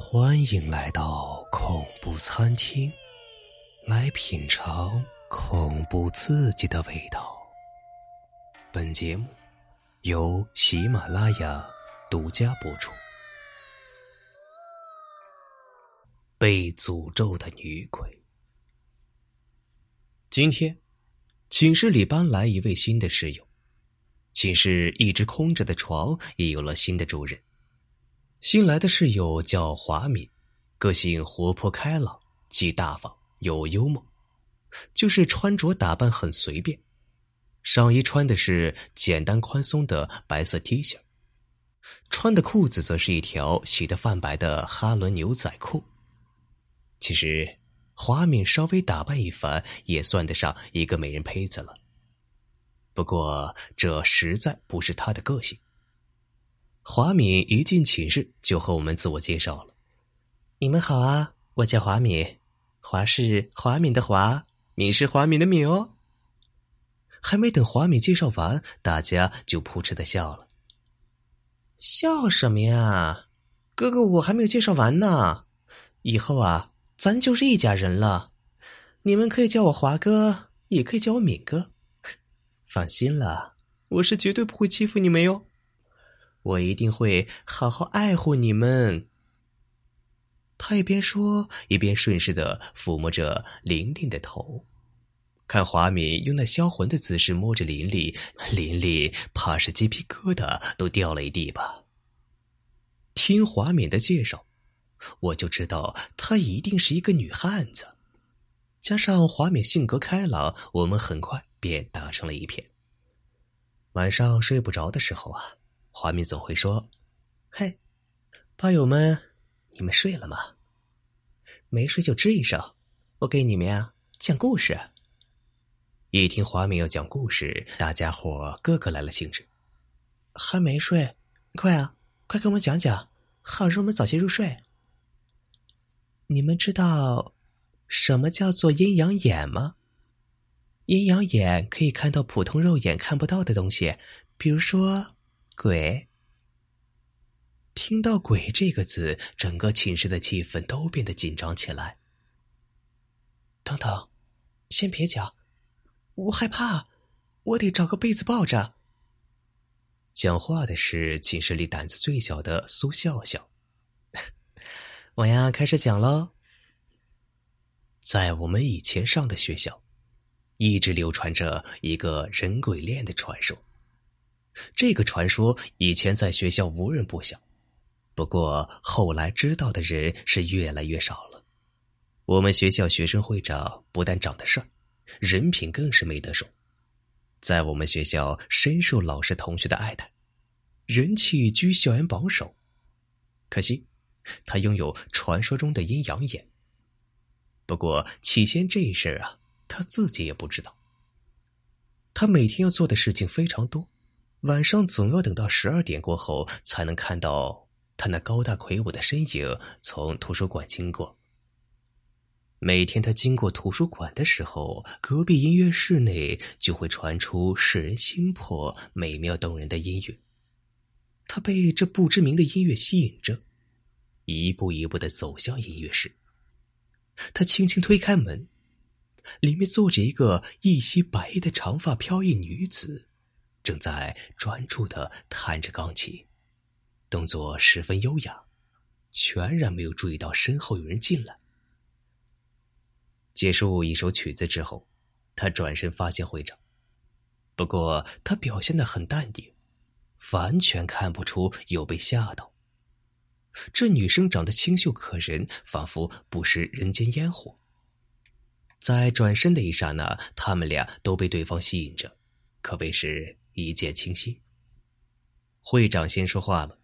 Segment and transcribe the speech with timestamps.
[0.00, 2.90] 欢迎来到恐怖餐厅，
[3.84, 7.36] 来品尝恐怖刺激的味道。
[8.72, 9.26] 本节目
[10.02, 11.68] 由喜马拉雅
[12.08, 12.92] 独家播出。
[16.38, 18.08] 被诅咒的女鬼。
[20.30, 20.78] 今天，
[21.50, 23.44] 寝室里搬来一位新的室友，
[24.32, 27.38] 寝室一直空着的床也有了新的主人。
[28.40, 30.28] 新来的室友叫华敏，
[30.78, 34.04] 个性活泼开朗，既大方又幽默，
[34.94, 36.78] 就是穿着打扮很随便。
[37.64, 40.96] 上衣穿的是简单宽松的白色 T 恤，
[42.10, 45.82] 穿的裤子则是一条洗得泛白的哈伦牛仔裤。
[47.00, 47.58] 其实，
[47.92, 51.74] 华敏稍微打扮一番，也算得上一个美人胚子了。
[52.94, 55.58] 不过，这实在不是她的个性。
[56.90, 59.74] 华敏一进寝室就和我们自我介绍了
[60.58, 62.38] ：“你们好啊，我叫华敏，
[62.80, 65.90] 华是华敏的华，敏是华敏的敏哦。”
[67.20, 70.48] 还没等华敏介绍完，大家就扑哧的笑了。
[71.78, 73.26] 笑什么呀，
[73.74, 75.44] 哥哥，我还没有介绍完呢。
[76.00, 78.32] 以后啊，咱就是一家人了。
[79.02, 81.70] 你们可以叫我华哥，也可以叫我敏哥。
[82.64, 83.56] 放心了，
[83.88, 85.44] 我是绝对不会欺负你们哟。
[86.42, 89.08] 我一定会好好爱护你们。
[90.56, 94.64] 他一边说，一边顺势的抚摸着琳琳的头。
[95.46, 98.14] 看华敏用那销魂的姿势摸着琳琳，
[98.52, 101.84] 琳琳怕是鸡皮疙瘩都掉了一地吧。
[103.14, 104.44] 听华敏的介绍，
[105.20, 107.86] 我就知道她一定是一个女汉子。
[108.80, 112.66] 加上华敏性格开朗，我们很快便打成了一片。
[113.92, 115.42] 晚上睡不着的时候啊。
[116.00, 116.88] 华敏总会说
[117.50, 117.76] ：“嘿，
[118.54, 119.20] 吧友们，
[119.70, 120.54] 你们睡了吗？
[121.70, 122.76] 没睡就吱一声，
[123.18, 124.78] 我给你们呀讲故事。”
[126.12, 129.48] 一听华敏要讲故事，大家伙个个来了兴致。
[130.34, 131.16] 还没睡，
[131.56, 131.96] 快啊，
[132.28, 133.08] 快给我们讲讲，
[133.42, 134.56] 好让我们早些入睡。
[136.28, 137.34] 你们知道
[137.88, 139.74] 什么叫做阴阳眼吗？
[140.84, 143.96] 阴阳眼可以看到普通肉眼看不到的东西，
[144.36, 145.16] 比如说。
[145.60, 146.06] 鬼，
[147.74, 151.98] 听到“鬼”这个字，整个寝室的气氛都变得紧张起来。
[153.64, 154.08] 等等，
[154.70, 155.34] 先别讲，
[156.14, 156.86] 我害怕，
[157.42, 158.76] 我得找个被子抱着。
[160.14, 163.50] 讲话的是寝室里胆子最小的苏笑笑。
[165.16, 166.30] 我呀，开始讲喽。
[168.00, 169.82] 在我们以前上的学校，
[170.58, 173.67] 一直流传着一个人鬼恋的传说。
[174.74, 177.40] 这个传说以前在学校无人不晓，
[178.14, 181.44] 不过后来知道的人是越来越少了。
[182.24, 184.68] 我们学校学生会长不但长得帅，
[185.18, 186.46] 人品更是没得说，
[187.40, 190.12] 在我们学校深受老师同学的爱戴，
[190.86, 192.54] 人气居校园榜首。
[193.48, 193.86] 可惜，
[194.44, 196.46] 他拥有传说中的阴阳眼。
[197.64, 200.76] 不过起先这事儿啊，他自己也不知道。
[202.12, 203.88] 他每天要做的事情非常多。
[204.42, 211.18] 晚上总要等到十二点过后，才能看到他那高大魁梧的身影从图书馆经过。
[212.60, 220.18] 每天他经过图书馆的时候，隔壁音乐室内就会传出使人心魄、美妙动人的音乐。
[221.26, 223.42] 他被这不知名的音乐吸引着，
[224.26, 226.12] 一步一步的走向音乐室。
[227.34, 228.46] 他轻轻推开门，
[229.40, 233.06] 里面坐着一个一袭白衣的长发飘逸女子。
[233.68, 236.24] 正在专注的弹着钢琴，
[237.10, 238.44] 动作十分优雅，
[239.12, 241.36] 全然没有注意到身后有人进来。
[243.34, 244.88] 结束一首曲子之后，
[245.36, 246.58] 他转身发现会长，
[247.56, 249.52] 不过他表现的很淡定，
[250.32, 252.54] 完全看不出有被吓到。
[253.70, 257.58] 这女生长得清秀可人，仿佛不食人间烟火。
[258.80, 262.16] 在转身的一刹那，他们俩都被对方吸引着，
[262.62, 263.36] 可谓是。
[263.66, 264.40] 一见倾心。
[265.60, 266.78] 会长先说话了：“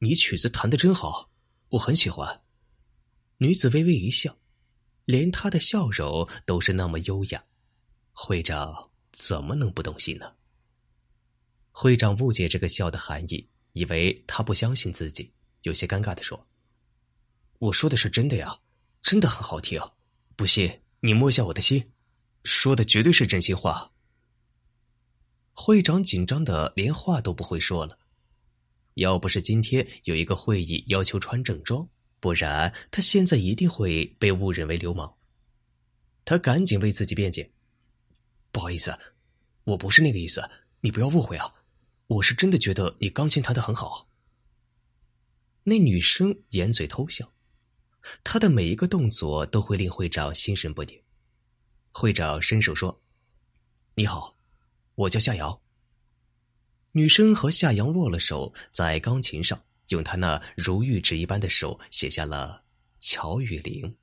[0.00, 1.30] 你曲子弹的真好，
[1.70, 2.42] 我很喜欢。”
[3.38, 4.38] 女子微微一笑，
[5.04, 7.44] 连她的笑容都是那么优雅。
[8.12, 10.34] 会长怎么能不动心呢？
[11.70, 15.30] 会长误解这个笑的含义，以为他不相信自己，
[15.62, 16.46] 有些尴尬的说
[17.60, 18.60] ：“我说的是真的呀，
[19.02, 19.78] 真的很好听。
[20.34, 21.92] 不信你摸一下我的心，
[22.44, 23.92] 说的绝对是真心话。”
[25.58, 27.98] 会长紧张的连话都不会说了。
[28.94, 31.88] 要不是今天有一个会议要求穿正装，
[32.20, 35.16] 不然他现在一定会被误认为流氓。
[36.26, 37.50] 他赶紧为自己辩解
[38.52, 38.98] ：“不好意思，
[39.64, 40.48] 我不是那个意思，
[40.82, 41.54] 你不要误会啊，
[42.06, 44.08] 我是真的觉得你钢琴弹得很好。”
[45.64, 47.32] 那女生掩嘴偷笑，
[48.22, 51.02] 她的每一个动作都会令会长心神不宁。
[51.92, 53.02] 会长伸手说
[53.96, 54.35] ：“你好，
[54.96, 55.62] 我叫夏瑶。”
[56.92, 62.64] 女生和夏阳握了手，在钢琴上用她那如玉指一般的手写下了
[63.00, 63.96] “乔雨玲”。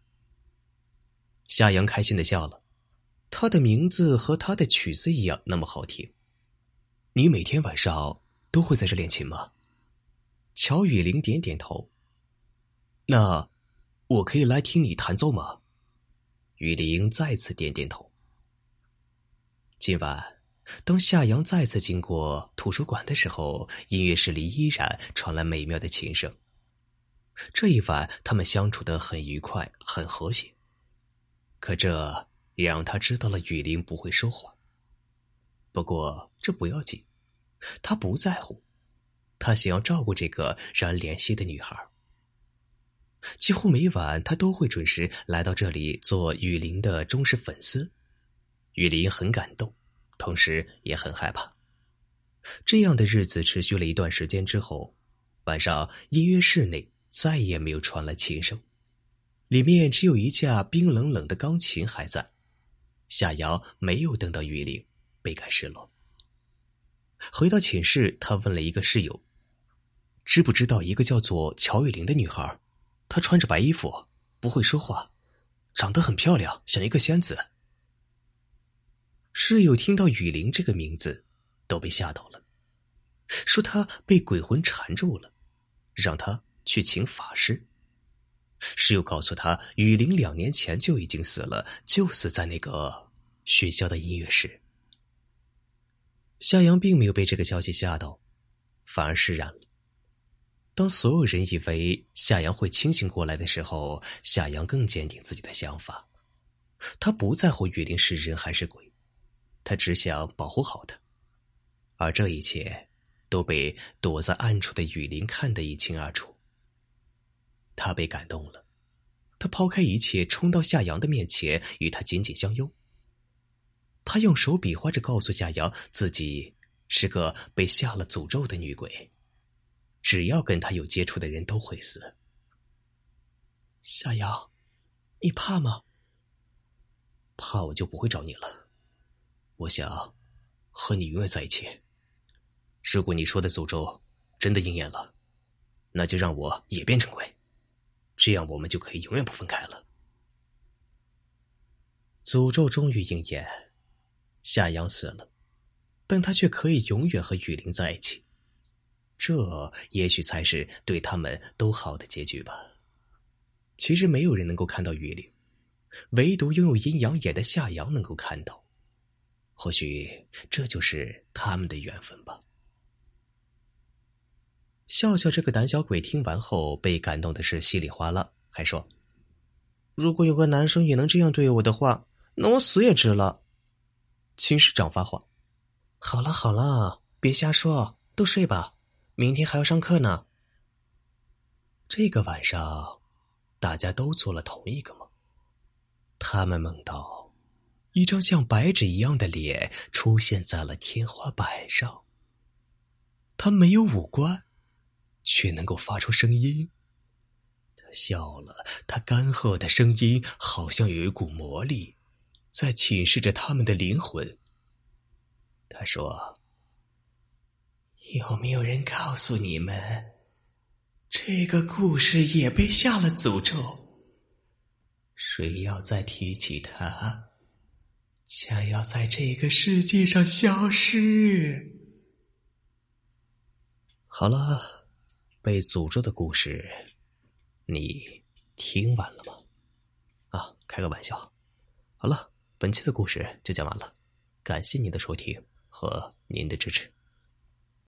[1.50, 2.64] 夏阳开心的笑了，
[3.30, 6.14] 他的名字和他的曲子一样那么好听。
[7.14, 9.52] 你每天晚上都会在这练琴吗？
[10.56, 11.90] 乔雨玲点点头。
[13.08, 13.50] 那
[14.08, 15.62] 我可以来听你弹奏吗？
[16.58, 18.12] 雨玲再次点点头。
[19.80, 20.33] 今晚，
[20.84, 26.34] 当夏阳再次经过图书馆的时候，音乐室里依然传来美妙的琴声。
[27.52, 30.54] 这一晚，他们相处的很愉快，很和谐。
[31.60, 34.54] 可这也让他知道了雨林不会说谎。
[35.72, 37.04] 不过这不要紧，
[37.82, 38.62] 他不在乎，
[39.40, 41.76] 他想要照顾这个让人怜惜的女孩。
[43.38, 47.92] 几乎每晚，他都会准时来到这里做雨林的忠实粉丝。
[48.74, 49.74] 雨林很感动，
[50.24, 51.54] 同时也很害怕。
[52.66, 54.96] 这样的日子持续了一段时间之后，
[55.44, 58.62] 晚上音乐室内再也没有传来琴声。
[59.50, 62.32] 里面只有一架冰冷冷的钢琴还在。
[63.10, 64.86] 夏瑶没有等到雨玲，
[65.22, 65.92] 倍感失落。
[67.34, 69.22] 回到寝室，他问了一个室友
[70.24, 72.58] ：“知不知道一个叫做乔雨玲的女孩？
[73.10, 74.08] 她穿着白衣服，
[74.40, 75.12] 不会说话，
[75.74, 77.38] 长得很漂亮，像一个仙子。”
[79.34, 81.26] 室友听到雨林这个名字，
[81.68, 82.44] 都被吓到了，
[83.28, 85.34] 说她被鬼魂缠住了，
[85.94, 87.68] 让他去请法师。
[88.60, 93.12] 室友告诉他，雨林两年前就已经死了，就死在那个
[93.44, 94.62] 学校的音乐室。
[96.40, 98.20] 夏阳并没有被这个消息吓到，
[98.86, 99.60] 反而释然了。
[100.76, 106.08] 当所有人以为夏阳会清醒过来的时候，夏阳更坚定自己的想法。
[107.00, 108.90] 他不在乎雨林是人还是鬼，
[109.64, 111.00] 他只想保护好她。
[111.96, 112.90] 而这一切
[113.30, 116.36] 都被躲在暗处的雨林看得一清二楚。
[117.76, 118.66] 他被感动了，
[119.40, 122.72] 他抛开一切，冲到夏阳的面前，与他紧紧相拥。
[124.06, 126.56] 他用手比划着告诉夏阳，自己
[126.88, 129.10] 是个被下了诅咒的女鬼，
[130.02, 132.16] 只要跟他有接触的人都会死。
[133.82, 134.52] 夏阳，
[135.22, 135.84] 你怕吗？
[137.38, 138.63] 怕我就不会找你了。
[139.58, 140.16] 我想
[140.70, 141.68] 和你永远在一起。
[142.82, 144.02] 如果你说的诅咒
[144.40, 145.14] 真的应验了，
[145.92, 147.36] 那就让我也变成鬼。
[148.18, 149.86] 这样，我们就可以永远不分开了。
[152.24, 153.48] 诅咒终于应验，
[154.42, 155.30] 夏阳死了，
[156.08, 158.24] 但他却可以永远和雨林在一起。
[159.18, 162.78] 这也许才是对他们都好的结局吧。
[163.78, 165.32] 其实，没有人能够看到雨林，
[166.12, 168.63] 唯独拥有阴阳眼的夏阳能够看到。
[169.64, 172.38] 或许，这就是他们的缘分吧。
[174.88, 178.86] 笑笑这个胆小鬼听完后被感动的是稀里哗啦，还说
[179.96, 182.06] ：“如果有个男生也能这样对我的话，
[182.36, 183.42] 那我死也值了。”
[184.36, 185.24] 秦师长发话
[185.98, 188.74] ：“好了好了，别瞎说，都睡吧，
[189.16, 190.26] 明天还要上课呢。”
[191.88, 193.00] 这个晚上，
[193.62, 195.08] 大家都做了同一个梦，
[196.20, 197.23] 他们梦到
[197.94, 202.04] 一张像白纸一样的脸出现在了天花板上，
[203.38, 204.44] 他没有五官。
[205.26, 206.70] 却能够发出声音。
[207.78, 211.96] 他笑了，他干涸的声音好像有一股魔力，
[212.50, 214.38] 在侵蚀着他们的灵魂。
[215.70, 216.38] 他说
[218.16, 220.12] ：“有没有人告诉你们，
[221.10, 223.80] 这个故事也被下了诅咒？
[225.16, 227.30] 谁要再提起他，
[228.26, 231.80] 将要在这个世界上消失。”
[234.08, 234.82] 好了。
[235.44, 236.66] 被诅咒的故事，
[237.66, 238.02] 你
[238.56, 239.34] 听完了吗？
[240.30, 241.34] 啊，开个玩笑。
[241.98, 243.94] 好了，本期的故事就讲完了，
[244.42, 245.38] 感谢您的收听
[245.68, 246.90] 和您的支持。